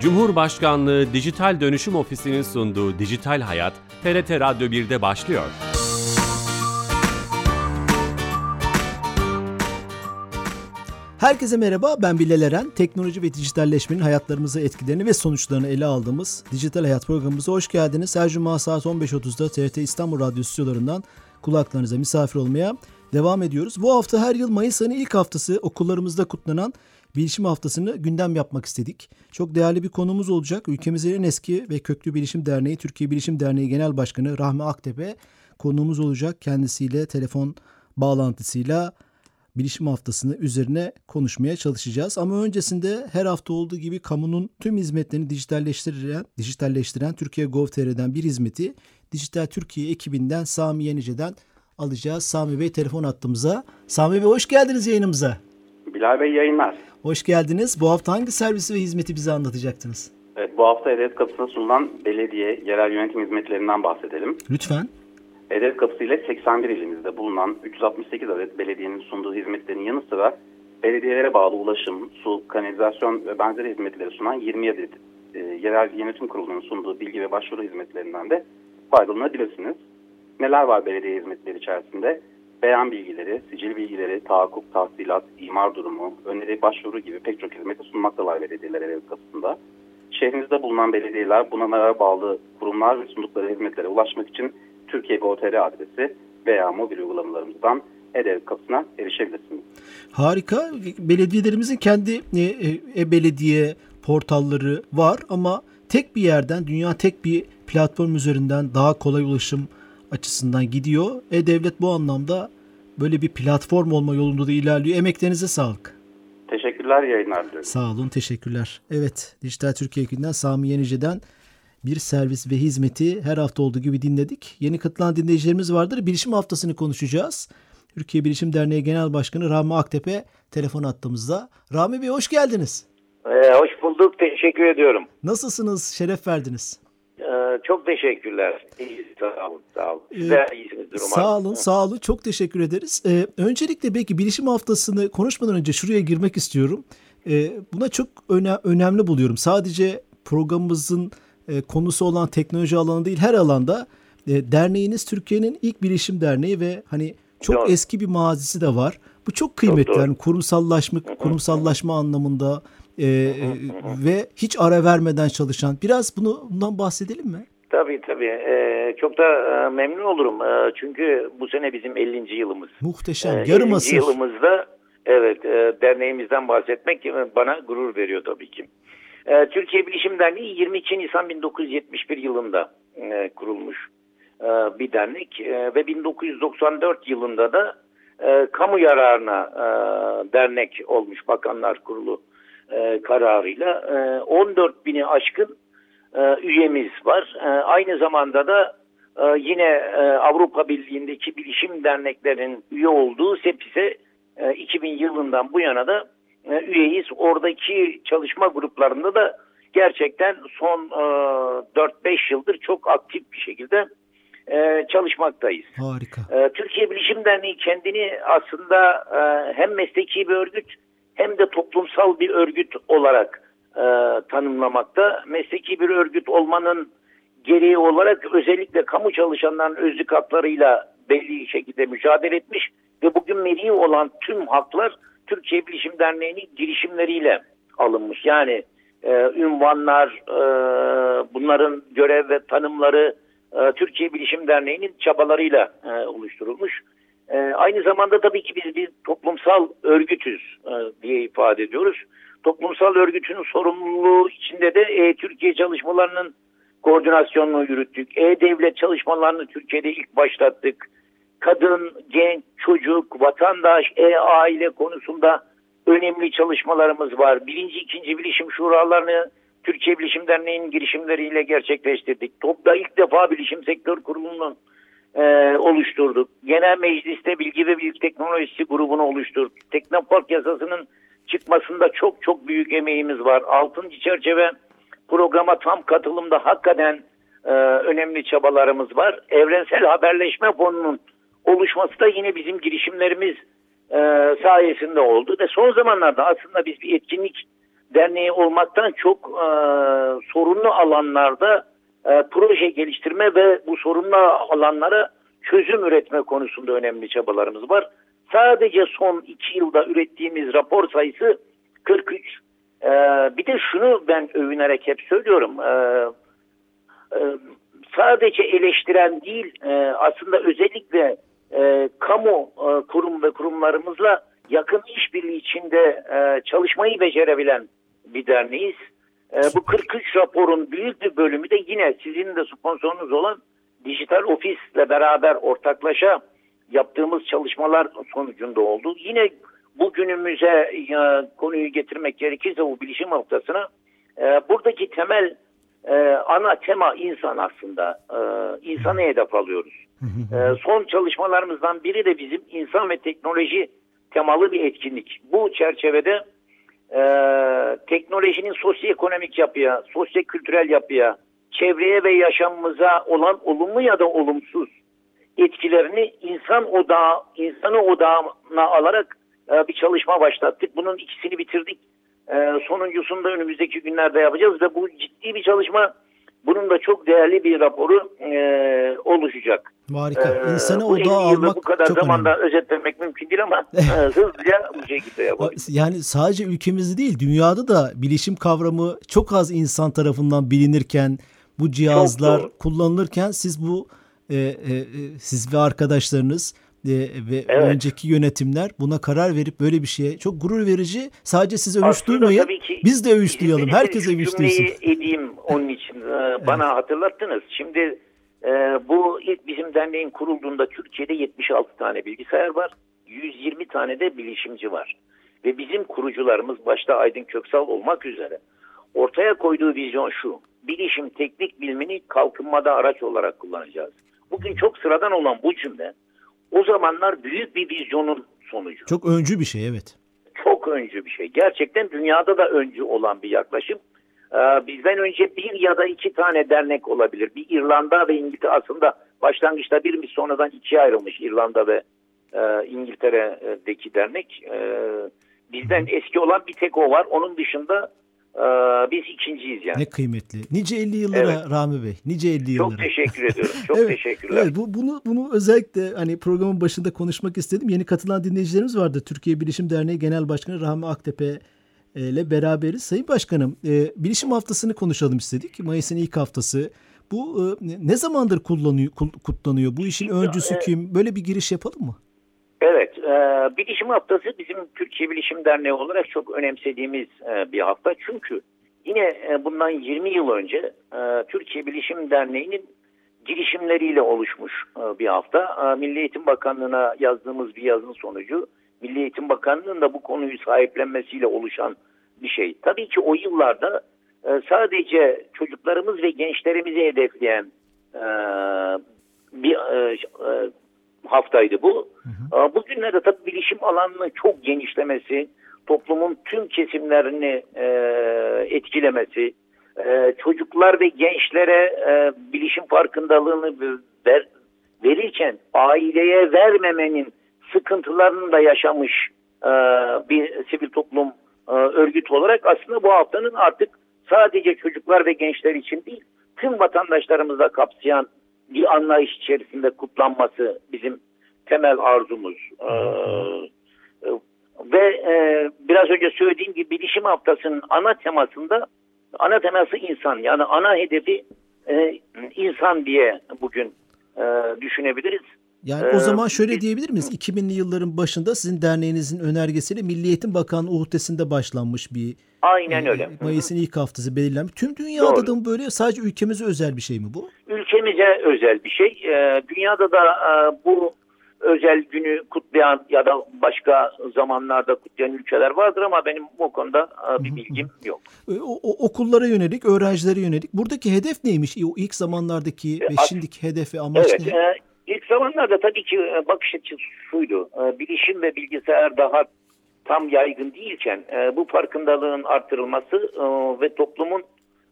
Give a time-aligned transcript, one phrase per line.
[0.00, 5.48] Cumhurbaşkanlığı Dijital Dönüşüm Ofisi'nin sunduğu Dijital Hayat, TRT Radyo 1'de başlıyor.
[11.18, 12.70] Herkese merhaba, ben Bilal Eren.
[12.70, 18.16] Teknoloji ve dijitalleşmenin hayatlarımıza etkilerini ve sonuçlarını ele aldığımız Dijital Hayat programımıza hoş geldiniz.
[18.16, 21.04] Her cuma saat 15.30'da TRT İstanbul Radyo stüdyolarından
[21.42, 22.76] kulaklarınıza misafir olmaya
[23.12, 23.82] devam ediyoruz.
[23.82, 26.72] Bu hafta her yıl Mayıs ayının ilk haftası okullarımızda kutlanan
[27.16, 29.10] Bilişim Haftası'nı gündem yapmak istedik.
[29.32, 30.68] Çok değerli bir konumuz olacak.
[30.68, 35.16] Ülkemizin en eski ve köklü Bilişim Derneği, Türkiye Bilişim Derneği Genel Başkanı Rahmi Aktepe
[35.58, 36.42] konuğumuz olacak.
[36.42, 37.54] Kendisiyle telefon
[37.96, 38.92] bağlantısıyla
[39.56, 42.18] Bilişim Haftası'nı üzerine konuşmaya çalışacağız.
[42.18, 48.74] Ama öncesinde her hafta olduğu gibi kamunun tüm hizmetlerini dijitalleştiren, dijitalleştiren Türkiye Gov.tr'den bir hizmeti
[49.12, 51.34] Dijital Türkiye ekibinden Sami Yenice'den
[51.78, 52.24] alacağız.
[52.24, 53.64] Sami Bey telefon attığımıza.
[53.86, 55.36] Sami Bey hoş geldiniz yayınımıza.
[55.94, 56.78] Bilal Bey yayınlar.
[57.08, 57.80] Hoş geldiniz.
[57.80, 60.12] Bu hafta hangi servisi ve hizmeti bize anlatacaktınız?
[60.36, 64.36] Evet, bu hafta E-Devlet Kapısı'na sunulan belediye, yerel yönetim hizmetlerinden bahsedelim.
[64.50, 64.88] Lütfen.
[65.50, 70.36] E-Devlet Kapısı ile 81 ilimizde bulunan 368 adet belediyenin sunduğu hizmetlerin yanı sıra
[70.82, 74.90] belediyelere bağlı ulaşım, su, kanalizasyon ve benzeri hizmetleri sunan 20 adet
[75.34, 78.44] e, yerel yönetim kurulunun sunduğu bilgi ve başvuru hizmetlerinden de
[78.90, 79.76] faydalanabilirsiniz.
[80.40, 82.20] Neler var belediye hizmetleri içerisinde?
[82.62, 88.40] Beyan bilgileri, sicil bilgileri, tahakkuk, tahsilat, imar durumu, öneri, başvuru gibi pek çok hizmeti sunmaktalar
[88.40, 89.58] belediyeler ev kapısında.
[90.10, 94.52] Şehrimizde bulunan belediyeler bunlara bağlı kurumlar ve sundukları hizmetlere ulaşmak için
[94.88, 97.82] Türkiye Gov.tr adresi veya mobil uygulamalarımızdan
[98.14, 99.60] e kapısına erişebilirsiniz.
[100.12, 100.70] Harika.
[100.98, 102.20] Belediyelerimizin kendi
[102.96, 109.22] e-belediye e, portalları var ama tek bir yerden, dünya tek bir platform üzerinden daha kolay
[109.22, 109.68] ulaşım
[110.10, 111.22] açısından gidiyor.
[111.30, 112.50] E-Devlet bu anlamda
[113.00, 114.98] böyle bir platform olma yolunda da ilerliyor.
[114.98, 115.98] Emeklerinize sağlık.
[116.50, 117.64] Teşekkürler yayınlar diliyorum.
[117.64, 118.80] Sağ olun teşekkürler.
[118.90, 121.20] Evet Dijital Türkiye ekibinden Sami Yenice'den
[121.84, 124.56] bir servis ve hizmeti her hafta olduğu gibi dinledik.
[124.60, 126.06] Yeni katılan dinleyicilerimiz vardır.
[126.06, 127.48] Bilişim haftasını konuşacağız.
[127.94, 131.48] Türkiye Bilişim Derneği Genel Başkanı Rami Aktepe telefon attığımızda.
[131.74, 132.86] Rami Bey hoş geldiniz.
[133.26, 134.18] Ee, hoş bulduk.
[134.18, 135.04] Teşekkür ediyorum.
[135.22, 135.84] Nasılsınız?
[135.84, 136.80] Şeref verdiniz.
[137.28, 138.66] Ee, çok teşekkürler.
[138.78, 140.02] İyi, sağ olun, sağ olun.
[140.10, 141.08] İyisinizdir umarım.
[141.08, 141.98] Sağ olun, sağ olun.
[141.98, 143.02] Çok teşekkür ederiz.
[143.06, 146.84] Ee, öncelikle belki bilişim haftasını konuşmadan önce şuraya girmek istiyorum.
[147.26, 149.36] Ee, buna çok öne önemli buluyorum.
[149.36, 151.12] Sadece programımızın
[151.48, 153.86] e, konusu olan teknoloji alanı değil, her alanda
[154.26, 157.70] e, derneğiniz Türkiye'nin ilk bilişim derneği ve hani çok Doğru.
[157.70, 158.98] eski bir mazisi de var.
[159.26, 159.84] Bu çok kıymetli.
[159.84, 162.62] Çok yani kurumsallaşma, kurumsallaşma anlamında
[162.98, 163.08] e,
[164.06, 165.76] ve hiç ara vermeden çalışan.
[165.82, 167.46] Biraz bunu bundan bahsedelim mi?
[167.70, 168.26] Tabii tabii.
[168.26, 170.42] Ee, çok da e, memnun olurum.
[170.42, 172.34] E, çünkü bu sene bizim 50.
[172.34, 172.68] yılımız.
[172.80, 173.38] Muhteşem.
[173.38, 173.96] E, Yarım asır.
[173.96, 174.66] yılımızda
[175.06, 177.04] evet e, derneğimizden bahsetmek
[177.36, 178.66] bana gurur veriyor tabii ki.
[179.26, 183.88] E, Türkiye Bilişim Derneği 22 Nisan 1971 yılında e, kurulmuş
[184.40, 184.46] e,
[184.78, 187.76] bir dernek e, ve 1994 yılında da
[188.20, 189.62] e, kamu yararına e,
[190.32, 192.22] dernek olmuş Bakanlar Kurulu
[192.70, 193.70] e, kararıyla.
[193.70, 195.56] E, 14 bini aşkın
[196.14, 197.36] e, üyemiz var.
[197.44, 198.76] E, aynı zamanda da
[199.16, 203.96] e, yine e, Avrupa Birliği'ndeki bilişim derneklerin üye olduğu SEPİS'e
[204.36, 206.04] e, 2000 yılından bu yana da
[206.44, 207.06] e, üyeyiz.
[207.16, 209.36] Oradaki çalışma gruplarında da
[209.72, 211.02] gerçekten son e,
[211.76, 213.86] 4-5 yıldır çok aktif bir şekilde
[214.50, 215.66] e, çalışmaktayız.
[215.76, 216.20] Harika.
[216.36, 220.74] E, Türkiye Bilişim Derneği kendini aslında e, hem mesleki bir örgüt
[221.18, 223.42] hem de toplumsal bir örgüt olarak
[223.76, 223.84] e,
[224.30, 225.22] tanımlamakta.
[225.26, 226.88] Mesleki bir örgüt olmanın
[227.44, 232.68] gereği olarak özellikle kamu çalışanların özlük haklarıyla belli şekilde mücadele etmiş
[233.02, 234.94] ve bugün meri olan tüm haklar
[235.26, 237.42] Türkiye Bilişim Derneği'nin girişimleriyle
[237.78, 238.24] alınmış.
[238.24, 238.62] Yani
[239.02, 240.38] e, ünvanlar, e,
[241.34, 243.14] bunların görev ve tanımları
[243.52, 246.82] e, Türkiye Bilişim Derneği'nin çabalarıyla e, oluşturulmuş.
[247.30, 252.02] E, aynı zamanda tabii ki biz bir toplumsal örgütüz e, diye ifade ediyoruz.
[252.42, 256.34] Toplumsal örgütün sorumluluğu içinde de e, Türkiye çalışmalarının
[256.82, 258.18] koordinasyonunu yürüttük.
[258.18, 260.86] E-Devlet çalışmalarını Türkiye'de ilk başlattık.
[261.40, 265.44] Kadın, genç, çocuk, vatandaş, e-aile konusunda
[265.86, 267.46] önemli çalışmalarımız var.
[267.46, 269.30] Birinci, ikinci bilişim şuralarını
[269.64, 272.40] Türkiye Bilişim Derneği'nin girişimleriyle gerçekleştirdik.
[272.40, 274.56] TOP'da ilk defa Bilişim Sektör Kurulu'nun
[275.14, 276.28] e, oluşturduk.
[276.44, 279.52] Genel Meclis'te Bilgi ve Bilgi Teknolojisi grubunu oluşturduk.
[279.70, 280.88] Teknopark yasasının
[281.26, 283.42] çıkmasında çok çok büyük emeğimiz var.
[283.42, 284.50] Altıncı çerçeve
[285.08, 287.00] programa tam katılımda hakikaten
[287.44, 287.52] e,
[287.90, 289.20] önemli çabalarımız var.
[289.30, 291.00] Evrensel Haberleşme Fonu'nun
[291.44, 293.36] oluşması da yine bizim girişimlerimiz
[293.90, 293.98] e,
[294.42, 295.36] sayesinde oldu.
[295.40, 297.48] Ve son zamanlarda aslında biz bir etkinlik
[297.94, 299.46] derneği olmaktan çok e,
[300.32, 301.64] sorunlu alanlarda
[302.04, 305.08] e, proje geliştirme ve bu sorunlu alanlara
[305.42, 307.88] çözüm üretme konusunda önemli çabalarımız var.
[308.32, 311.38] Sadece son iki yılda ürettiğimiz rapor sayısı
[311.84, 312.38] 43.
[312.82, 312.88] E,
[313.36, 315.60] bir de şunu ben övünerek hep söylüyorum.
[315.60, 315.70] E,
[317.16, 317.20] e,
[317.96, 321.16] sadece eleştiren değil e, aslında özellikle
[321.52, 327.68] e, kamu e, kurum ve kurumlarımızla yakın işbirliği içinde e, çalışmayı becerebilen
[328.06, 328.76] bir derneğiz.
[329.32, 333.38] E, bu 43 raporun büyük bir bölümü de yine sizin de sponsorunuz olan
[333.84, 336.20] Dijital Ofis'le beraber ortaklaşa
[336.70, 338.94] yaptığımız çalışmalar sonucunda oldu.
[338.98, 339.28] Yine
[339.78, 340.86] bugünümüze e,
[341.36, 343.68] konuyu getirmek gerekirse bu bilişim haftasına
[344.18, 345.36] e, buradaki temel
[345.84, 345.94] e,
[346.26, 348.00] ana tema insan aslında.
[348.10, 348.20] E,
[348.72, 349.74] insanı hedef alıyoruz.
[350.32, 353.68] e, son çalışmalarımızdan biri de bizim insan ve teknoloji
[354.10, 355.20] temalı bir etkinlik.
[355.32, 356.22] Bu çerçevede
[356.94, 357.00] e,
[357.86, 361.16] teknolojinin sosyoekonomik yapıya, sosyo-kültürel yapıya,
[361.50, 364.68] çevreye ve yaşamımıza olan olumlu ya da olumsuz
[365.38, 369.16] etkilerini insan odağı, insanı odağına alarak
[369.50, 370.76] e, bir çalışma başlattık.
[370.76, 371.78] Bunun ikisini bitirdik.
[372.28, 375.94] E, sonuncusunu da önümüzdeki günlerde yapacağız ve bu ciddi bir çalışma.
[376.46, 378.30] Bunun da çok değerli bir raporu e,
[379.04, 379.72] oluşacak.
[379.92, 380.34] Harika.
[380.34, 382.46] Ee, İnsanı bu odağa almak bu kadar çok zamanda önemli.
[382.46, 385.54] özetlemek mümkün değil ama e, hızlıca bu şekilde yapalım.
[385.68, 391.18] Yani sadece ülkemizde değil dünyada da bilişim kavramı çok az insan tarafından bilinirken
[391.58, 393.88] bu cihazlar kullanılırken siz bu
[394.30, 396.54] e, e, e, siz ve arkadaşlarınız
[397.30, 397.64] ve Evet.
[397.74, 401.10] önceki yönetimler buna karar verip böyle bir şeye çok gurur verici.
[401.24, 402.46] Sadece siz övüş Aslında duymayın.
[402.60, 403.68] ki Biz de övüş duyalım.
[403.68, 404.64] Herkes övüş duysun.
[404.82, 405.94] edeyim onun için.
[406.00, 407.42] Ee, Bana hatırlattınız.
[407.48, 407.98] Şimdi
[408.44, 408.48] e,
[408.88, 412.70] bu ilk bizim derneğin kurulduğunda Türkiye'de 76 tane bilgisayar var.
[413.06, 414.96] 120 tane de bilişimci var.
[415.44, 418.38] Ve bizim kurucularımız başta Aydın Köksal olmak üzere
[418.94, 420.40] ortaya koyduğu vizyon şu.
[420.62, 423.92] Bilişim teknik bilimini kalkınmada araç olarak kullanacağız.
[424.30, 425.92] Bugün çok sıradan olan bu cümle
[426.50, 429.98] o zamanlar büyük bir vizyonun sonucu Çok öncü bir şey evet.
[430.44, 431.26] çok öncü bir şey.
[431.26, 433.78] Gerçekten dünyada da öncü olan bir yaklaşım.
[434.32, 437.30] Ee, bizden önce bir ya da iki tane dernek olabilir.
[437.36, 441.82] Bir İrlanda ve İngiltere aslında başlangıçta birmiş sonradan ikiye ayrılmış İrlanda ve
[442.32, 444.42] e, İngiltere'deki dernek.
[444.50, 445.10] Ee,
[445.52, 447.06] bizden eski olan bir tek o var.
[447.10, 447.92] Onun dışında
[448.92, 449.78] biz ikinciyiz yani.
[449.80, 450.38] Ne kıymetli.
[450.50, 451.50] Nice 50 yıllara Evet.
[451.50, 451.94] Rami Bey.
[452.06, 452.70] Nice 50 yıllara.
[452.70, 453.54] Çok teşekkür ediyorum.
[453.66, 454.42] Çok Evet, teşekkürler.
[454.42, 457.68] Evet, bu, bunu bunu özellikle hani programın başında konuşmak istedim.
[457.68, 459.00] Yeni katılan dinleyicilerimiz vardı.
[459.06, 461.40] Türkiye Bilişim Derneği Genel Başkanı Rahmi Aktepe
[461.94, 462.82] e, ile beraberiz.
[462.82, 465.58] Sayın Başkanım, e, Bilişim Haftası'nı konuşalım istedik.
[465.60, 466.70] Mayıs'ın ilk haftası.
[467.12, 469.76] Bu e, ne zamandır kullanıyor, kul- kutlanıyor?
[469.76, 470.94] Bu işin öncüsü e, kim?
[470.94, 471.96] Böyle bir giriş yapalım mı?
[472.60, 473.10] Evet, e,
[473.56, 477.94] Bilişim Haftası bizim Türkiye Bilişim Derneği olarak çok önemsediğimiz e, bir hafta.
[478.06, 478.40] Çünkü
[478.84, 482.66] yine e, bundan 20 yıl önce e, Türkiye Bilişim Derneği'nin
[483.24, 485.72] girişimleriyle oluşmuş e, bir hafta.
[485.72, 488.46] E, Milli Eğitim Bakanlığı'na yazdığımız bir yazın sonucu
[488.80, 491.76] Milli Eğitim Bakanlığı'nın da bu konuyu sahiplenmesiyle oluşan
[492.22, 492.54] bir şey.
[492.62, 493.82] Tabii ki o yıllarda
[494.24, 497.46] e, sadece çocuklarımız ve gençlerimizi hedefleyen
[497.94, 498.04] e,
[499.32, 500.50] bir e, e,
[501.08, 501.88] haftaydı bu.
[502.54, 505.28] Bugünlerde tabii bilişim alanının çok genişlemesi,
[505.66, 507.66] toplumun tüm kesimlerini e,
[508.50, 509.34] etkilemesi,
[509.86, 514.28] e, çocuklar ve gençlere e, bilişim farkındalığını ver,
[514.84, 517.12] verirken aileye vermemenin
[517.52, 519.08] sıkıntılarını da yaşamış
[519.42, 519.50] e,
[520.08, 521.08] bir sivil toplum
[521.48, 523.68] e, örgütü olarak aslında bu haftanın artık
[524.10, 526.04] sadece çocuklar ve gençler için değil,
[526.36, 528.06] tüm vatandaşlarımızı da kapsayan
[528.48, 531.00] bir anlayış içerisinde kutlanması bizim
[531.46, 532.36] temel arzumuz.
[532.60, 533.28] Ee,
[534.72, 538.66] ve e, biraz önce söylediğim gibi bilişim haftasının ana temasında
[539.18, 541.24] ana teması insan yani ana hedefi
[541.68, 542.00] e,
[542.34, 543.74] insan diye bugün
[544.16, 544.24] e,
[544.60, 545.22] düşünebiliriz.
[545.64, 547.10] Yani Ee, o zaman şöyle diyebilir miyiz?
[547.14, 553.10] 2000'li yılların başında sizin derneğinizin önergesiyle Milli Eğitim Bakanlığı uhdesinde başlanmış bir Aynen e, öyle.
[553.20, 554.52] Mayıs'ın ilk haftası belirlenmiş.
[554.56, 555.26] Tüm dünyada Doğru.
[555.26, 557.30] da böyle sadece ülkemize özel bir şey mi bu?
[557.46, 558.86] Ülkemize özel bir şey.
[559.04, 560.92] Ee, dünyada da e, bu
[561.40, 563.12] özel günü kutlayan ya da
[563.42, 566.88] başka zamanlarda kutlayan ülkeler vardır ama benim o konuda
[567.20, 568.00] e, bir bilgim yok.
[568.28, 570.52] E, O, o- okullara yönelik, öğrencilere yönelik.
[570.54, 571.56] Buradaki hedef neymiş?
[571.64, 574.54] O ilk zamanlardaki E, ve şimdiki hedef ve amaç Evet, ne?
[574.88, 577.50] İlk zamanlarda tabii ki e, bakış açısı şuydu.
[577.56, 579.24] E, bilişim ve bilgisayar daha
[579.84, 583.10] tam yaygın değilken e, bu farkındalığın artırılması
[583.60, 584.22] ve toplumun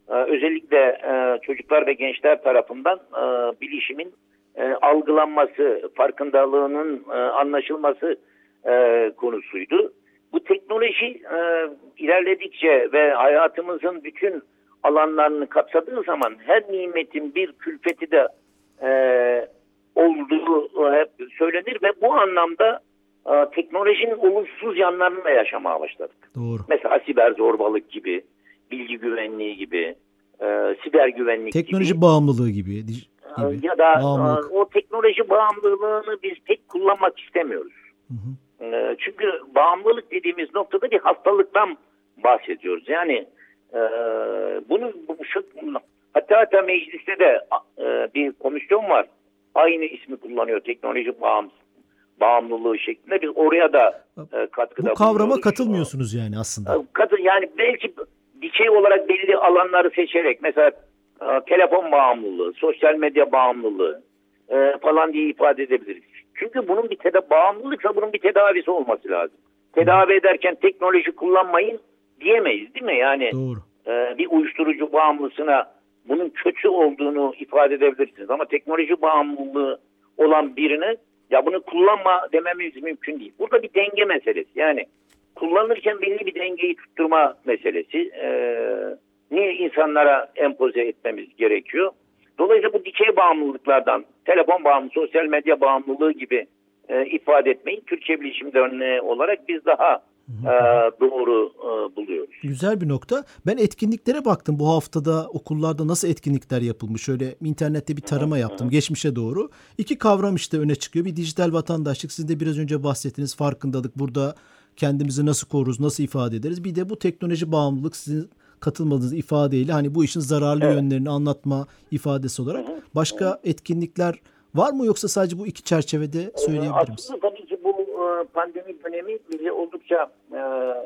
[0.09, 0.99] özellikle
[1.43, 3.01] çocuklar ve gençler tarafından
[3.61, 4.15] bilişimin
[4.83, 8.17] algılanması, farkındalığının anlaşılması
[9.17, 9.93] konusuydu.
[10.33, 11.23] Bu teknoloji
[11.99, 14.43] ilerledikçe ve hayatımızın bütün
[14.83, 18.29] alanlarını kapsadığı zaman her nimetin bir külfeti de
[19.97, 22.81] olduğu hep söylenir ve bu anlamda
[23.27, 26.17] e, teknolojinin olumsuz yanlarını yaşamaya başladık.
[26.35, 26.63] Doğru.
[26.69, 28.25] Mesela siber zorbalık gibi,
[28.71, 29.95] bilgi güvenliği gibi,
[30.41, 32.03] e, siber güvenlik Teknoloji gibi.
[32.03, 32.87] bağımlılığı gibi.
[32.87, 32.93] gibi.
[33.63, 34.53] Ya da Bağımlılık.
[34.53, 37.73] e, o teknoloji bağımlılığını biz pek kullanmak istemiyoruz.
[38.09, 38.65] Hı hı.
[38.65, 41.77] E, Çünkü bağımlılık dediğimiz noktada bir hastalıktan
[42.25, 42.85] bahsediyoruz.
[42.89, 43.27] Yani
[43.75, 43.79] e,
[44.69, 45.43] bunu bu, şu,
[46.15, 47.41] hatta hatta mecliste de
[47.79, 49.07] e, bir komisyon var.
[49.57, 51.51] Aynı ismi kullanıyor teknoloji bağım,
[52.21, 53.23] bağımlılığı şeklinde.
[53.23, 56.83] Biz oraya da e, katkıda Bu kavrama katılmıyorsunuz yani aslında.
[56.93, 57.95] Kadın yani belki
[58.43, 60.71] dikey olarak belli alanları seçerek mesela
[61.21, 64.03] e, telefon bağımlılığı, sosyal medya bağımlılığı
[64.49, 66.03] e, falan diye ifade edebiliriz.
[66.35, 69.39] Çünkü bunun bir teda bağımlılıksa bunun bir tedavisi olması lazım.
[69.73, 71.81] Tedavi ederken teknoloji kullanmayın
[72.21, 72.99] diyemeyiz değil mi?
[72.99, 73.59] Yani Doğru.
[73.87, 75.77] e, bir uyuşturucu bağımlısına
[76.09, 78.31] bunun kötü olduğunu ifade edebilirsiniz.
[78.31, 79.81] Ama teknoloji bağımlılığı
[80.17, 80.97] olan birine
[81.31, 83.33] ya bunu kullanma dememiz mümkün değil.
[83.39, 84.51] Burada bir denge meselesi.
[84.55, 84.87] Yani
[85.35, 88.11] kullanırken belli bir dengeyi tutturma meselesi.
[88.23, 88.29] E,
[89.31, 91.93] niye insanlara empoze etmemiz gerekiyor?
[92.39, 96.47] Dolayısıyla bu dikey bağımlılıklardan telefon bağımlılığı, sosyal medya bağımlılığı gibi
[96.89, 100.55] e, ifade etmeyi Türkçe Bilişim Derneği olarak biz daha e,
[101.01, 102.35] doğru e, buluyoruz.
[102.43, 103.25] Güzel bir nokta.
[103.47, 107.03] Ben etkinliklere baktım bu haftada okullarda nasıl etkinlikler yapılmış.
[107.03, 109.51] Şöyle internette bir tarama yaptım geçmişe doğru.
[109.79, 111.05] İki kavram işte öne çıkıyor.
[111.05, 112.13] Bir dijital vatandaşlık.
[112.13, 113.99] Siz de biraz önce bahsettiniz farkındalık.
[113.99, 114.35] Burada
[114.77, 116.65] kendimizi nasıl koruruz, nasıl ifade ederiz.
[116.65, 118.31] Bir de bu teknoloji bağımlılık sizin
[118.61, 120.75] katılmadığınız ifadeyle hani bu işin zararlı Evet.
[120.75, 122.67] yönlerini anlatma ifadesi olarak.
[122.95, 124.21] Başka etkinlikler
[124.55, 126.99] var mı yoksa sadece bu iki çerçevede söyleyebilir misiniz?
[127.11, 130.41] Aslında tabii ki bu e, pandemi dönemi bizi oldukça e,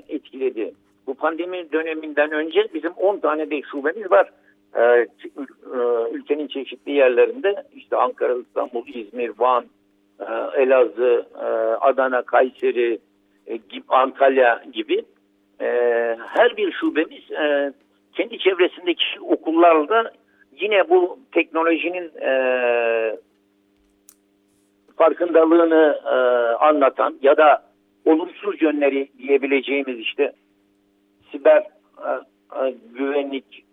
[0.08, 0.74] etkiledi.
[1.06, 4.30] Bu pandemi döneminden önce bizim 10 tane de şubemiz var.
[4.74, 5.06] E, e,
[6.12, 9.64] Ülkenin çeşitli yerlerinde işte Ankara, İstanbul, İzmir, Van,
[10.20, 11.44] e, Elazığ, e,
[11.80, 12.98] Adana, Kayseri,
[13.46, 15.04] e, Antalya gibi
[15.60, 15.66] e,
[16.26, 17.72] her bir şubemiz e,
[18.12, 20.10] kendi çevresindeki okullarla
[20.60, 22.30] yine bu teknolojinin e,
[25.04, 26.14] farkındalığını e,
[26.64, 27.62] anlatan ya da
[28.04, 30.32] olumsuz yönleri diyebileceğimiz işte
[31.32, 31.56] siber
[32.06, 32.10] e,
[32.66, 33.64] e, güvenlik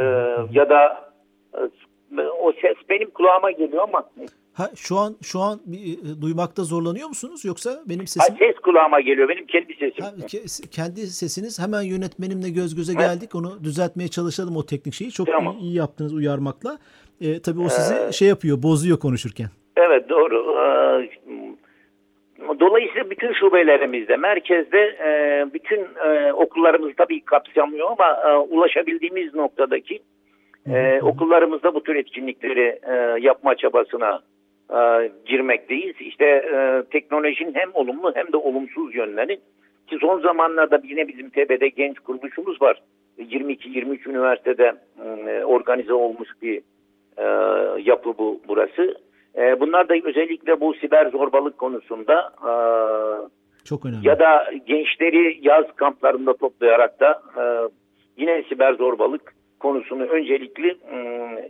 [0.00, 0.04] e,
[0.52, 1.10] ya da
[1.54, 4.04] e, o ses benim kulağıma geliyor ama
[4.52, 8.36] Ha, şu an şu an bir, e, duymakta zorlanıyor musunuz yoksa benim ha, sesim?
[8.38, 10.04] ses kulağıma geliyor benim kendi sesim.
[10.04, 13.34] Ha, ke- kendi sesiniz hemen yönetmenimle göz göze geldik.
[13.34, 15.10] Onu düzeltmeye çalışalım o teknik şeyi.
[15.12, 15.56] Çok Tamam.
[15.58, 16.78] iyi, iyi yaptınız uyarmakla.
[17.20, 19.46] E, tabii o sizi Ee, şey yapıyor, bozuyor konuşurken.
[19.96, 20.56] Evet doğru.
[20.58, 21.08] Ee,
[22.60, 29.98] Dolayısıyla bütün şubelerimizde, merkezde e, bütün e, okullarımız tabii kapsamıyor ama e, ulaşabildiğimiz noktadaki
[31.02, 34.20] okullarımızda bu tür etkinlikleri e, yapma çabasına
[34.70, 35.94] e, girmekteyiz.
[36.00, 39.36] İşte e, teknolojinin hem olumlu hem de olumsuz yönleri
[39.86, 42.82] ki son zamanlarda yine bizim TB'de genç kuruluşumuz var.
[43.18, 44.72] 22-23 üniversitede
[45.04, 46.62] e, organize olmuş bir
[47.18, 47.24] e,
[47.82, 49.05] yapı bu burası.
[49.36, 52.52] E, bunlar da özellikle bu siber zorbalık konusunda e,
[53.64, 54.08] Çok önemli.
[54.08, 57.42] ya da gençleri yaz kamplarında toplayarak da e,
[58.16, 60.98] yine siber zorbalık konusunu öncelikli e,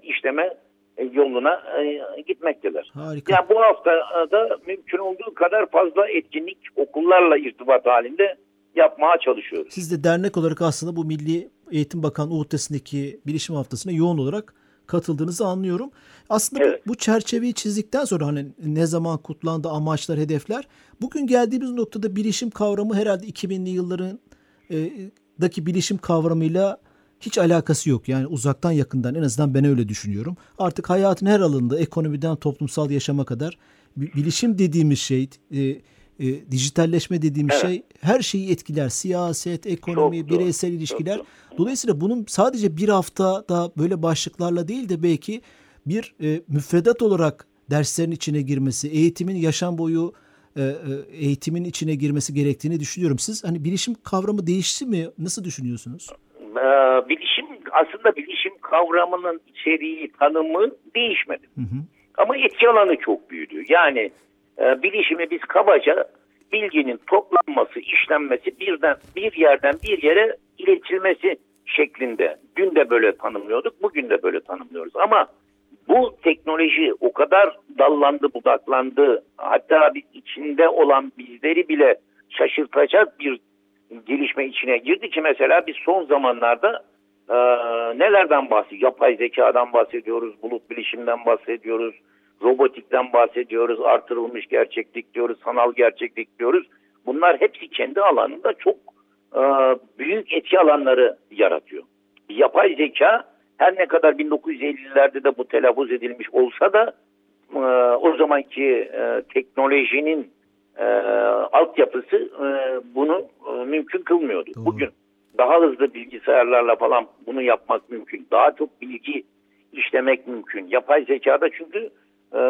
[0.02, 0.54] işleme
[0.96, 2.90] e, yoluna e, gitmekteler.
[2.94, 3.32] Harika.
[3.32, 3.90] Yani bu hafta
[4.32, 8.36] da mümkün olduğu kadar fazla etkinlik okullarla irtibat halinde
[8.76, 9.72] yapmaya çalışıyoruz.
[9.72, 14.54] Siz de dernek olarak aslında bu Milli Eğitim Bakanlığı uhdesindeki bilişim haftasına yoğun olarak
[14.86, 15.90] katıldığınızı anlıyorum.
[16.28, 16.86] Aslında bu- Evet.
[16.86, 20.68] bu, çerçeveyi çizdikten sonra hani ne zaman kutlandı, amaçlar, hedefler.
[21.00, 24.18] Bugün geldiğimiz noktada bilişim kavramı herhalde 2000'li yılların
[24.70, 24.90] e,
[25.40, 26.78] daki bilişim kavramıyla
[27.20, 28.08] hiç alakası yok.
[28.08, 30.36] Yani uzaktan yakından en azından ben öyle düşünüyorum.
[30.58, 33.58] Artık hayatın her alanında ekonomiden toplumsal yaşama kadar
[33.96, 35.76] bi- bilişim dediğimiz şey, e,
[36.20, 37.66] e, dijitalleşme dediğimiz Evet.
[37.66, 38.88] şey her şeyi etkiler.
[38.88, 41.18] Siyaset, ekonomi, Çok doğru, bireysel çok ilişkiler.
[41.18, 41.26] doğru.
[41.58, 45.40] Dolayısıyla bunun sadece bir haftada böyle başlıklarla değil de belki
[45.86, 50.12] bir e, müfredat olarak derslerin içine girmesi, eğitimin yaşam boyu
[50.56, 50.72] e, e,
[51.12, 53.18] eğitimin içine girmesi gerektiğini düşünüyorum.
[53.18, 55.06] Siz hani bilişim kavramı değişti mi?
[55.18, 56.10] Nasıl düşünüyorsunuz?
[56.40, 61.46] Ee, bilişim aslında bilişim kavramının içeriği tanımı değişmedi.
[61.54, 61.78] Hı hı.
[62.18, 63.64] Ama etki alanı çok büyüdü.
[63.68, 64.10] Yani
[64.58, 66.04] e, bilişimi biz kabaca
[66.52, 71.36] bilginin toplanması, işlenmesi birden bir yerden bir yere iletilmesi
[71.66, 72.36] şeklinde.
[72.56, 74.96] Dün de böyle tanımlıyorduk, bugün de böyle tanımlıyoruz.
[74.96, 75.26] Ama
[75.88, 79.24] bu teknoloji o kadar dallandı, budaklandı.
[79.36, 81.96] Hatta bir içinde olan bizleri bile
[82.28, 83.40] şaşırtacak bir
[84.06, 86.84] gelişme içine girdi ki mesela biz son zamanlarda
[87.28, 87.34] e,
[87.98, 88.82] nelerden bahsediyoruz?
[88.82, 91.94] Yapay zekadan bahsediyoruz, bulut bilişimden bahsediyoruz,
[92.42, 96.66] robotikten bahsediyoruz, artırılmış gerçeklik diyoruz, sanal gerçeklik diyoruz.
[97.06, 98.76] Bunlar hepsi kendi alanında çok
[99.34, 99.42] e,
[99.98, 101.82] büyük etki alanları yaratıyor.
[102.28, 103.24] Yapay zeka
[103.58, 106.92] her ne kadar 1950'lerde de bu telaffuz edilmiş olsa da
[107.54, 107.58] e,
[107.96, 110.30] o zamanki e, teknolojinin
[110.78, 110.84] e,
[111.52, 112.46] altyapısı e,
[112.94, 114.50] bunu e, mümkün kılmıyordu.
[114.56, 114.66] Doğru.
[114.66, 114.90] Bugün
[115.38, 118.26] daha hızlı bilgisayarlarla falan bunu yapmak mümkün.
[118.30, 119.24] Daha çok bilgi
[119.72, 120.66] işlemek mümkün.
[120.66, 121.90] Yapay zekada çünkü
[122.36, 122.42] e,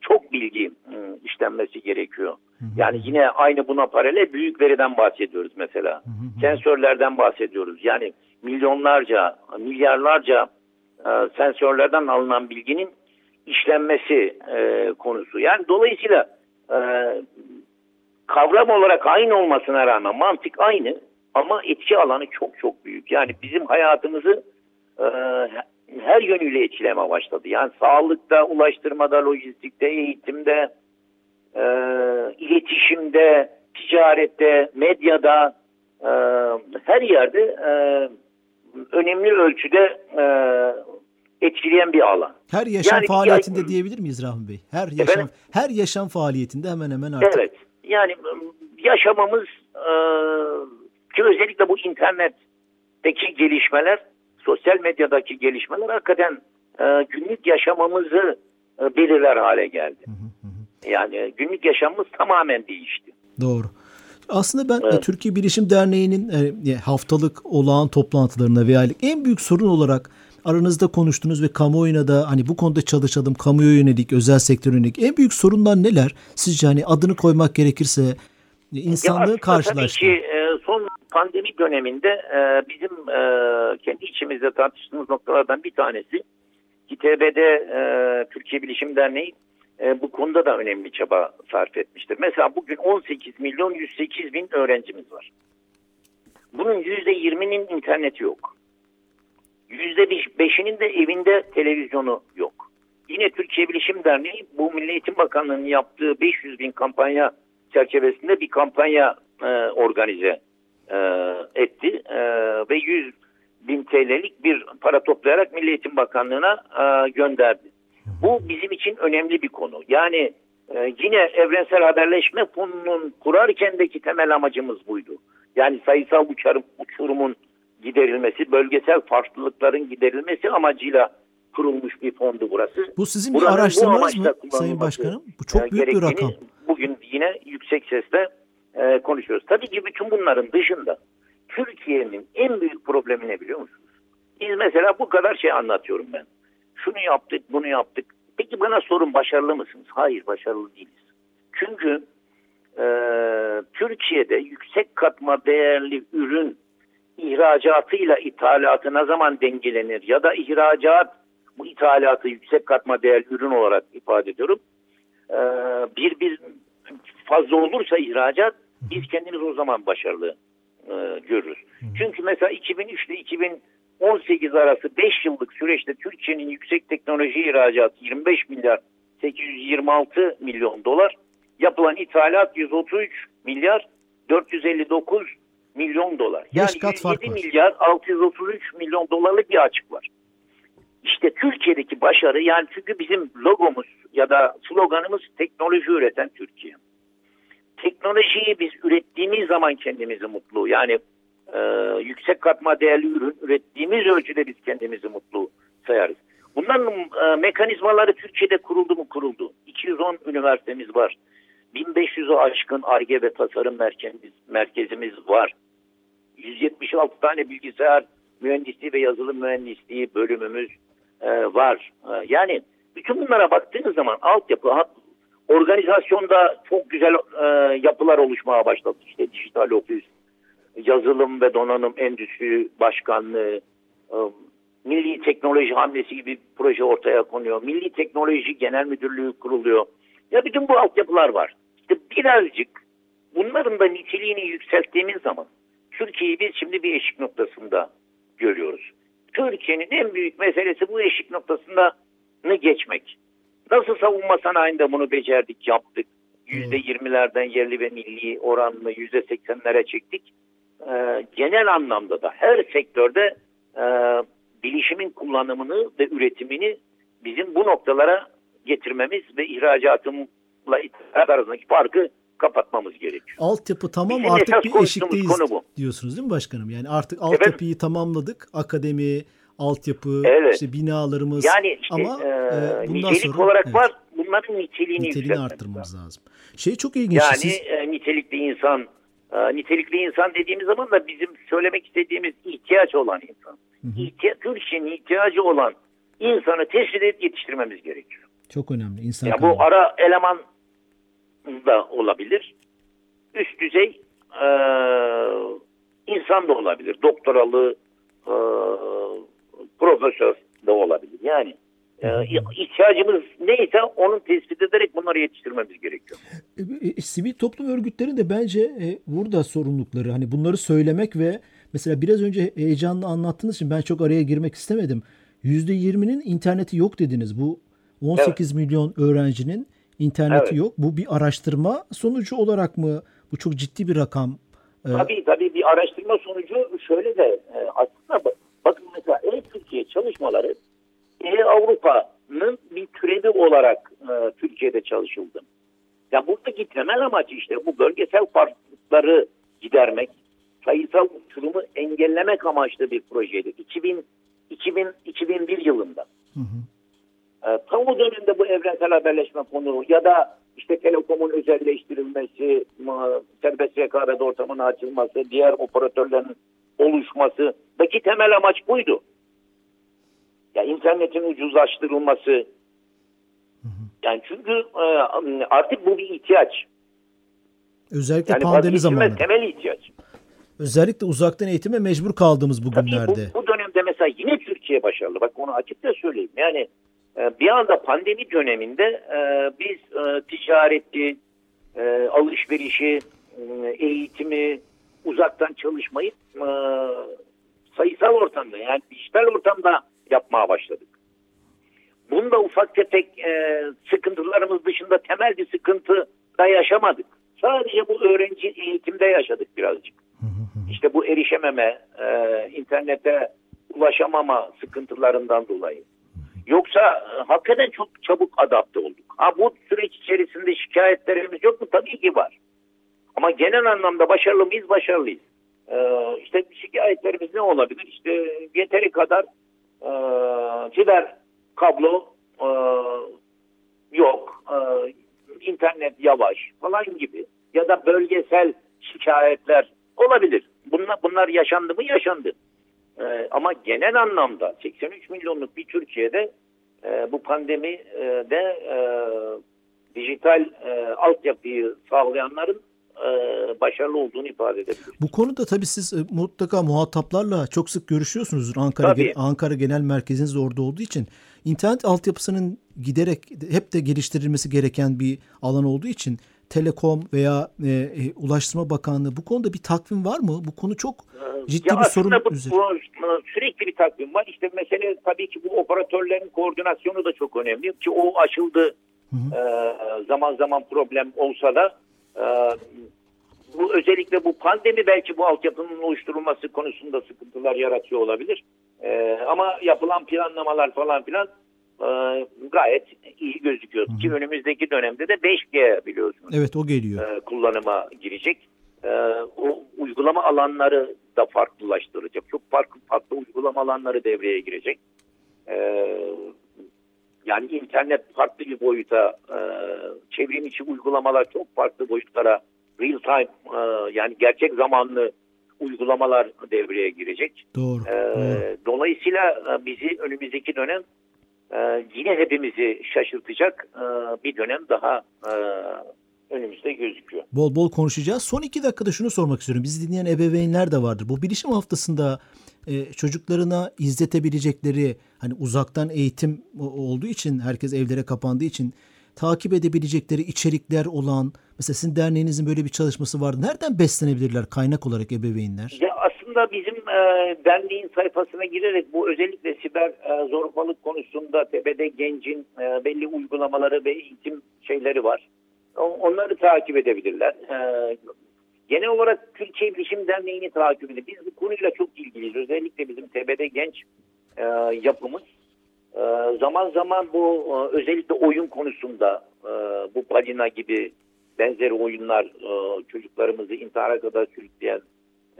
[0.00, 2.34] çok bilgi e, işlenmesi gerekiyor.
[2.76, 6.02] Yani yine aynı buna paralel büyük veriden bahsediyoruz mesela.
[6.40, 7.84] Sensörlerden bahsediyoruz.
[7.84, 10.48] Yani milyonlarca, milyarlarca
[11.00, 12.88] e, sensörlerden alınan bilginin
[13.46, 15.38] işlenmesi e, konusu.
[15.38, 16.26] Yani dolayısıyla
[16.72, 16.78] e,
[18.26, 21.00] kavram olarak aynı olmasına rağmen mantık aynı
[21.34, 23.12] ama etki alanı çok çok büyük.
[23.12, 24.42] Yani bizim hayatımızı
[24.98, 25.04] e,
[25.98, 27.48] her yönüyle etkileme başladı.
[27.48, 30.68] Yani sağlıkta, ulaştırmada, lojistikte, eğitimde,
[31.54, 31.62] e,
[32.38, 35.56] iletişimde, ticarette, medyada,
[36.00, 36.08] e,
[36.84, 37.70] her yerde e,
[38.92, 40.24] önemli ölçüde e,
[41.46, 42.32] etkileyen bir alan.
[42.50, 44.60] Her yaşam Yani faaliyetinde yay- diyebilir miyiz Rahmi Bey?
[44.70, 45.30] Her yaşam Efendim?
[45.52, 47.34] her yaşam faaliyetinde hemen hemen artık.
[47.38, 47.52] Evet.
[47.84, 48.16] Yani
[48.78, 49.44] yaşamamız
[49.74, 49.92] e,
[51.16, 53.98] ki özellikle bu internetteki gelişmeler,
[54.44, 56.38] sosyal medyadaki gelişmeler hakikaten
[56.80, 58.38] e, günlük yaşamamızı
[58.80, 60.04] e, belirler hale geldi.
[60.86, 63.12] Yani günlük yaşamımız tamamen değişti.
[63.40, 63.66] Doğru.
[64.28, 64.94] Aslında ben Evet.
[64.94, 66.28] e, Türkiye Bilişim Derneği'nin
[66.68, 70.10] e, haftalık olağan toplantılarına veya en büyük sorun olarak
[70.44, 75.16] aranızda konuştunuz ve kamuoyuna da hani bu konuda çalışalım, kamuya yönelik, özel sektör yönelik en
[75.16, 76.14] büyük sorunlar neler?
[76.34, 78.02] Sizce hani adını koymak gerekirse
[78.74, 80.00] e, insanlığı karşılaştı.
[80.00, 80.39] Tabii ki e,
[81.10, 83.18] pandemi döneminde e, bizim e,
[83.78, 86.22] kendi içimizde tartıştığımız noktalardan bir tanesi
[86.88, 87.80] İTB'de e,
[88.30, 89.32] Türkiye Bilişim Derneği
[89.80, 92.16] e, bu konuda da önemli çaba sarf etmiştir.
[92.20, 95.30] Mesela bugün 18 milyon 108 bin öğrencimiz var.
[96.52, 98.56] Bunun %20'nin interneti yok.
[99.70, 102.70] %5'inin de evinde televizyonu yok.
[103.08, 107.30] Yine Türkiye Bilişim Derneği bu Milli Eğitim Bakanlığı'nın yaptığı 500 bin kampanya
[107.72, 110.40] çerçevesinde bir kampanya e, organize
[110.90, 110.98] e,
[111.54, 112.18] etti e,
[112.70, 113.14] ve 100
[113.60, 117.70] bin TL'lik bir para toplayarak Milli Eğitim Bakanlığı'na e, gönderdi.
[118.22, 119.82] Bu bizim için önemli bir konu.
[119.88, 120.32] Yani
[120.74, 125.12] e, yine evrensel haberleşme fonunun kurarkendeki temel amacımız buydu.
[125.56, 127.36] Yani sayısal uçarım, uçurumun
[127.82, 131.10] giderilmesi, bölgesel farklılıkların giderilmesi amacıyla
[131.56, 132.94] kurulmuş bir fondu burası.
[132.96, 135.22] Bu sizin Buranın bir bu araştırmanız amaçla mı Sayın Başkanım?
[135.40, 136.30] Bu çok e, büyük bir rakam.
[136.68, 138.28] Bugün yine yüksek sesle
[138.80, 139.46] e, konuşuyoruz.
[139.48, 140.96] Tabii ki bütün bunların dışında
[141.48, 143.90] Türkiye'nin en büyük problemi ne biliyor musunuz?
[144.40, 146.24] Biz mesela bu kadar şey anlatıyorum ben.
[146.74, 148.04] Şunu yaptık, bunu yaptık.
[148.38, 149.86] Peki bana sorun başarılı mısınız?
[149.88, 151.04] Hayır, başarılı değiliz.
[151.52, 152.04] Çünkü
[152.78, 152.84] e,
[153.72, 156.58] Türkiye'de yüksek katma değerli ürün
[157.18, 161.16] ihracatıyla ithalatı ne zaman dengelenir ya da ihracat
[161.58, 164.58] bu ithalatı yüksek katma değerli ürün olarak ifade ediyorum.
[165.30, 165.36] Ee,
[165.96, 166.38] bir bir
[167.24, 170.36] fazla olursa ihracat biz kendimiz o zaman başarılı
[170.86, 170.94] e,
[171.28, 171.58] görürüz.
[171.98, 178.80] Çünkü mesela 2003 ile 2018 arası 5 yıllık süreçte Türkiye'nin yüksek teknoloji ihracatı 25 milyar
[179.20, 181.16] 826 milyon dolar
[181.58, 183.10] yapılan ithalat 133
[183.44, 183.88] milyar
[184.30, 185.28] 459
[185.74, 186.46] milyon dolar.
[186.52, 187.44] Yani kat fark 107 var.
[187.44, 190.08] milyar 633 milyon dolarlık bir açık var.
[191.02, 196.74] İşte Türkiye'deki başarı yani çünkü bizim logomuz ya da sloganımız teknoloji üreten Türkiye.
[197.82, 200.98] Teknolojiyi biz ürettiğimiz zaman kendimizi mutlu yani
[201.52, 201.58] e,
[202.04, 205.50] yüksek katma değerli ürün ürettiğimiz ölçüde biz kendimizi mutlu
[205.86, 206.16] sayarız.
[206.56, 209.52] Bunların e, mekanizmaları Türkiye'de kuruldu mu kuruldu.
[209.66, 211.16] 210 üniversitemiz var.
[211.74, 215.52] 1500'ü aşkın ARGE ve tasarım merkezimiz, merkezimiz var.
[216.36, 218.04] 176 tane bilgisayar
[218.40, 220.70] mühendisliği ve yazılım mühendisliği bölümümüz
[221.20, 221.92] e, var.
[222.04, 222.62] E, yani
[222.96, 224.99] bütün bunlara baktığınız zaman altyapı, hat-
[225.50, 227.46] organizasyonda çok güzel e,
[227.82, 228.98] yapılar oluşmaya başladı.
[229.06, 230.04] İşte dijital ofis,
[230.76, 233.60] yazılım ve donanım endüstri başkanlığı,
[234.12, 234.16] e,
[234.84, 237.62] milli teknoloji hamlesi gibi proje ortaya konuyor.
[237.62, 239.86] Milli teknoloji genel müdürlüğü kuruluyor.
[240.30, 241.54] Ya bütün bu altyapılar var.
[241.80, 242.68] İşte birazcık
[243.34, 245.46] bunların da niteliğini yükselttiğimiz zaman
[245.90, 247.90] Türkiye'yi biz şimdi bir eşik noktasında
[248.38, 248.90] görüyoruz.
[249.32, 251.92] Türkiye'nin en büyük meselesi bu eşik noktasında
[252.60, 253.18] geçmek.
[253.70, 256.06] Nasıl savunma sanayinde bunu becerdik, yaptık.
[256.48, 260.22] %20'lerden yerli ve milli oranını %80'lere çektik.
[260.80, 263.34] E, genel anlamda da her sektörde
[263.76, 263.84] e,
[264.62, 266.76] bilişimin kullanımını ve üretimini
[267.24, 268.26] bizim bu noktalara
[268.66, 273.36] getirmemiz ve ihracatımla ithalat arasındaki farkı kapatmamız gerekiyor.
[273.38, 275.62] Altyapı tamam Bizim artık bir eşikteyiz konu bu.
[275.76, 276.70] diyorsunuz değil mi başkanım?
[276.70, 278.48] Yani artık altyapıyı tamamladık.
[278.52, 279.20] Akademi,
[279.60, 280.54] altyapı, Evet.
[280.54, 283.90] işte binalarımız Yani işte ama e, e, bundan nicelik sonra olarak evet, var.
[284.16, 286.00] Bunların niteliğini, niteliğini arttırmamız lazım.
[286.04, 286.22] lazım.
[286.56, 287.20] Şey çok ilginç.
[287.22, 288.86] Yani siz, e, nitelikli insan,
[289.32, 293.58] e, nitelikli insan dediğimiz zaman da bizim söylemek istediğimiz ihtiyaç olan insan.
[293.98, 295.74] İhtiya Türkiye'nin ihtiyacı olan
[296.20, 298.22] insanı teşhis edip yetiştirmemiz gerekiyor.
[298.48, 299.00] çok önemli.
[299.00, 300.38] İnsan Ya bu ara eleman
[301.66, 302.54] da olabilir.
[303.34, 304.00] Üst düzey
[304.42, 304.46] e,
[306.06, 306.96] insan da olabilir.
[307.02, 307.76] Doktoralı
[308.26, 308.34] e,
[309.80, 310.34] profesör
[310.66, 311.18] de olabilir.
[311.22, 311.54] Yani
[312.02, 312.08] e,
[312.56, 316.20] ihtiyacımız neyse onu tespit ederek bunları yetiştirmemiz gerekiyor.
[316.58, 316.62] E,
[316.96, 321.40] e, sivil toplum örgütlerinin de bence e, burada sorumlulukları hani bunları söylemek ve
[321.72, 325.02] mesela biraz önce heyecanlı anlattığınız için ben çok araya girmek istemedim.
[325.44, 327.40] %20'nin interneti yok dediniz.
[327.40, 327.60] Bu
[328.02, 329.66] 18 milyon öğrencinin
[329.98, 330.58] interneti Evet.
[330.58, 330.72] yok.
[330.78, 333.02] Bu bir araştırma sonucu olarak mı?
[333.32, 334.38] Bu çok ciddi bir rakam.
[334.82, 339.20] Tabii tabii bir araştırma sonucu şöyle de e, aslında bak- bakın mesela
[340.20, 340.54] Çalışmaları
[341.24, 345.40] E-Avrupa'nın bir türevi olarak e, Türkiye'de çalışıldı.
[346.12, 349.26] Ya buradaki temel amaç işte bu bölgesel farklılıkları
[349.60, 350.10] gidermek,
[350.64, 353.52] sayısal uçurumu engellemek amaçlı bir projeydi.
[353.58, 354.04] 2000,
[354.50, 356.04] 2000 2001 yılında.
[356.34, 356.60] hı hı.
[357.52, 362.64] E, tam o dönemde bu evrensel haberleşme konu ya da işte telekomun özelleştirilmesi,
[363.42, 366.36] serbest rekabet ortamının açılması, diğer operatörlerin
[366.78, 369.00] oluşması daki temel amaç buydu.
[370.54, 372.46] Ya internetin ucuzlaştırılması.
[374.04, 374.84] Yani çünkü e,
[375.50, 376.66] artık bu bir ihtiyaç.
[377.90, 379.16] Özellikle Yani pandemi zamanında.
[379.16, 379.90] temel ihtiyaç.
[380.58, 383.30] Özellikle uzaktan eğitime mecbur kaldığımız Tabii bugünlerde.
[383.34, 385.20] bu, bu dönemde mesela yine Türkiye başarılı.
[385.20, 386.30] Bak onu açıkça söyleyeyim.
[386.36, 386.68] Yani
[387.16, 391.16] e, bir anda pandemi döneminde e, biz e, ticareti,
[392.12, 392.98] alışverişi,
[393.78, 394.60] eğitimi,
[395.04, 396.10] uzaktan çalışmayı
[397.76, 399.80] sayısal ortamda yani dijital ortamda
[400.12, 400.88] yapmaya başladık.
[402.10, 406.06] Bunda ufak tefek e, sıkıntılarımız dışında temel bir sıkıntı
[406.38, 407.06] da yaşamadık.
[407.40, 409.94] Sadece bu öğrenci eğitimde yaşadık birazcık.
[410.70, 413.28] İşte bu erişememe, e, internete
[413.74, 415.82] ulaşamama sıkıntılarından dolayı.
[416.46, 419.14] Yoksa e, hakikaten çok çabuk adapte olduk.
[419.18, 421.66] Ha bu süreç içerisinde şikayetlerimiz yok mu?
[421.72, 422.38] Tabii ki var.
[423.16, 424.68] Ama genel anlamda başarılı mıyız?
[424.68, 425.20] Başarılıyız.
[425.68, 425.76] E,
[426.22, 427.86] işte şikayetlerimiz ne olabilir?
[427.88, 428.10] İşte
[428.54, 429.24] yeteri kadar
[429.82, 429.90] e,
[430.70, 431.16] fiber
[431.56, 432.48] kablo e,
[433.92, 434.44] yok.
[434.50, 434.56] E,
[435.40, 437.26] internet yavaş falan gibi.
[437.54, 440.50] Ya da bölgesel şikayetler olabilir.
[440.66, 441.84] Bunlar, bunlar yaşandı mı?
[441.84, 442.32] Yaşandı.
[443.00, 446.30] Ee, ama genel anlamda 83 milyonluk bir Türkiye'de
[446.84, 448.76] e, bu pandemide e,
[449.94, 452.62] dijital e, altyapıyı sağlayanların
[453.60, 455.00] başarılı olduğunu ifade edebiliriz.
[455.00, 458.56] Bu konuda tabii siz e, mutlaka muhataplarla çok sık görüşüyorsunuzdur.
[458.56, 459.12] Ankara Tabii.
[459.16, 461.06] Ankara Genel Merkeziniz orada olduğu için
[461.44, 466.18] internet altyapısının giderek hep de geliştirilmesi gereken bir alan olduğu için
[466.50, 470.42] Telekom veya e, e, Ulaştırma Bakanlığı bu konuda bir takvim var mı?
[470.44, 470.94] Bu konu çok
[471.48, 472.58] ciddi Ya bir sorun bu, üzerine.
[472.58, 472.62] bu
[473.34, 474.24] sürekli bir takvim var.
[474.28, 477.72] İşte mesele tabii ki bu operatörlerin koordinasyonu da çok önemli.
[477.80, 478.74] Ki o aşıldı
[479.12, 481.72] Ee, zaman zaman problem olsa da e,
[483.54, 488.44] bu özellikle bu pandemi belki bu altyapının oluşturulması konusunda sıkıntılar yaratıyor olabilir.
[488.82, 491.28] Ee, ama yapılan planlamalar falan filan
[491.80, 491.88] e,
[492.52, 492.86] gayet
[493.18, 493.86] iyi gözüküyor.
[494.02, 497.16] Ki önümüzdeki dönemde de 5G biliyorsunuz Evet o geliyor.
[497.16, 498.48] e, kullanıma girecek.
[498.84, 498.88] E,
[499.36, 502.24] o uygulama alanları da farklılaştıracak.
[502.30, 504.78] Çok farklı farklı uygulama alanları devreye girecek.
[505.48, 505.56] E,
[507.26, 509.38] yani internet farklı bir boyuta, e,
[510.10, 512.40] çevrim içi uygulamalar çok farklı boyutlara,
[512.80, 515.12] real time e, yani gerçek zamanlı
[515.60, 517.46] uygulamalar devreye girecek.
[517.56, 517.82] Doğru.
[517.82, 518.56] E, doğru.
[518.66, 520.82] dolayısıyla e, bizi önümüzdeki dönem
[521.52, 523.84] e, yine hepimizi şaşırtacak e,
[524.24, 525.32] bir dönem daha e,
[526.30, 527.24] önümüzde gözüküyor.
[527.32, 528.22] Bol bol konuşacağız.
[528.22, 529.64] Son iki dakikada şunu sormak istiyorum.
[529.64, 531.08] Bizi dinleyen ebeveynler de vardır.
[531.08, 532.18] Bu bilişim haftasında
[532.70, 538.74] e, çocuklarına izletebilecekleri hani uzaktan eğitim olduğu için herkes evlere kapandığı için
[539.16, 541.26] takip edebilecekleri içerikler olan
[541.58, 543.38] mesela sizin derneğinizin böyle bir çalışması vardı.
[543.48, 545.78] Nereden beslenebilirler kaynak olarak ebeveynler?
[545.80, 547.00] Ya aslında bizim e,
[547.44, 553.92] derneğin sayfasına girerek bu özellikle siber e, zorbalık konusunda TBD Genc'in e, belli uygulamaları ve
[553.92, 555.28] eğitim şeyleri var.
[555.76, 557.34] onları takip edebilirler.
[557.50, 557.96] E,
[558.70, 561.20] genel olarak Türkiye Bilişim Derneği'ni takip edebilirler.
[561.20, 562.36] Biz bu konuyla çok ilgiliyiz.
[562.36, 563.82] Özellikle bizim TBD Genç
[564.36, 564.44] e,
[564.82, 565.22] yapımız.
[565.94, 566.02] E,
[566.40, 569.50] zaman zaman bu e, özellikle oyun konusunda e,
[569.94, 570.92] bu Balina gibi
[571.38, 574.80] benzeri oyunlar e, çocuklarımızı intihara kadar sürükleyen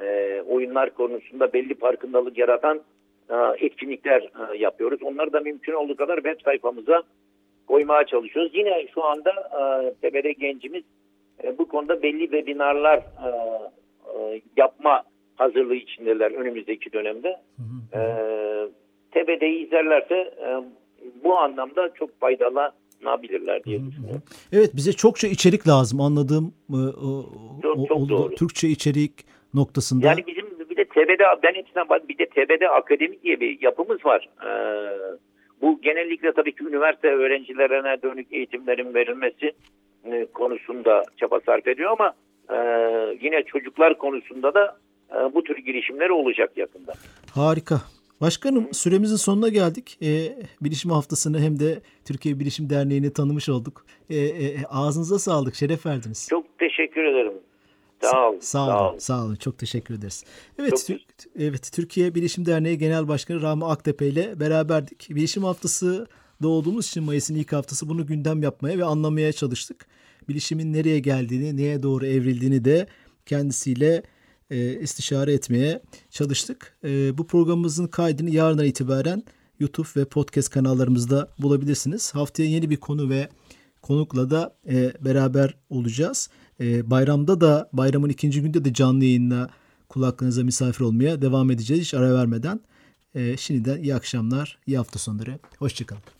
[0.00, 2.80] e, oyunlar konusunda belli farkındalık yaratan
[3.30, 3.34] e,
[3.66, 5.02] etkinlikler e, yapıyoruz.
[5.02, 7.02] Onları da mümkün olduğu kadar web sayfamıza
[7.66, 8.52] koymaya çalışıyoruz.
[8.54, 9.60] Yine şu anda e,
[9.94, 10.84] TBD gencimiz
[11.44, 13.28] e, bu konuda belli webinarlar e,
[14.18, 15.02] e, yapma
[15.36, 17.36] hazırlığı içindeler önümüzdeki dönemde.
[17.56, 18.00] Hı hı.
[18.00, 18.02] E,
[19.10, 20.48] TBD'yi izlerlerse e,
[21.24, 24.22] bu anlamda çok faydalanabilirler diye düşünüyorum.
[24.52, 26.80] Evet bize çokça içerik lazım anladığım e,
[27.62, 28.08] çok, çok oldu.
[28.08, 28.34] Doğru.
[28.34, 29.12] Türkçe içerik
[29.54, 30.06] noktasında.
[30.06, 34.28] Yani bizim bir de TBD ben hepsinden bir de TBD Akademi diye bir yapımız var.
[34.46, 34.50] Ee,
[35.62, 39.52] bu genellikle tabii ki üniversite öğrencilerine dönük eğitimlerin verilmesi
[40.04, 42.14] e, konusunda çaba sarf ediyor ama
[42.50, 42.56] e,
[43.22, 44.76] yine çocuklar konusunda da
[45.10, 46.92] e, bu tür girişimler olacak yakında.
[47.34, 47.80] Harika.
[48.20, 49.98] Başkanım süremizin sonuna geldik.
[50.02, 50.08] E,
[50.60, 53.86] bilişim haftasını hem de Türkiye Bilişim Derneği'ni tanımış olduk.
[54.10, 56.26] E, e, ağzınıza sağlık, şeref verdiniz.
[56.30, 57.32] Çok teşekkür ederim.
[58.00, 58.38] Sağ olun.
[58.38, 58.70] Sağ, olun.
[58.78, 58.98] Sağ olun.
[58.98, 59.34] Sağ olun.
[59.34, 60.24] Çok teşekkür ederiz.
[60.58, 60.96] Evet, Çok
[61.38, 65.08] evet Türkiye Bilişim Derneği Genel Başkanı Rahmi Aktepe ile beraberdik.
[65.10, 66.06] Bilişim haftası
[66.42, 69.86] doğduğumuz için Mayıs'ın ilk haftası bunu gündem yapmaya ve anlamaya çalıştık.
[70.28, 72.86] Bilişimin nereye geldiğini, neye doğru evrildiğini de
[73.26, 74.02] kendisiyle
[74.50, 76.76] e, istişare etmeye çalıştık.
[76.84, 79.22] E, bu programımızın kaydını yarından itibaren
[79.60, 82.14] YouTube ve podcast kanallarımızda bulabilirsiniz.
[82.14, 83.28] Haftaya yeni bir konu ve
[83.82, 86.30] konukla da e, beraber olacağız.
[86.60, 89.50] E, bayramda da bayramın ikinci günde de canlı yayınla
[89.88, 92.60] kulaklarınıza misafir olmaya devam edeceğiz hiç ara vermeden.
[93.14, 95.38] E, şimdiden iyi akşamlar, iyi hafta sonları.
[95.58, 96.19] Hoşçakalın.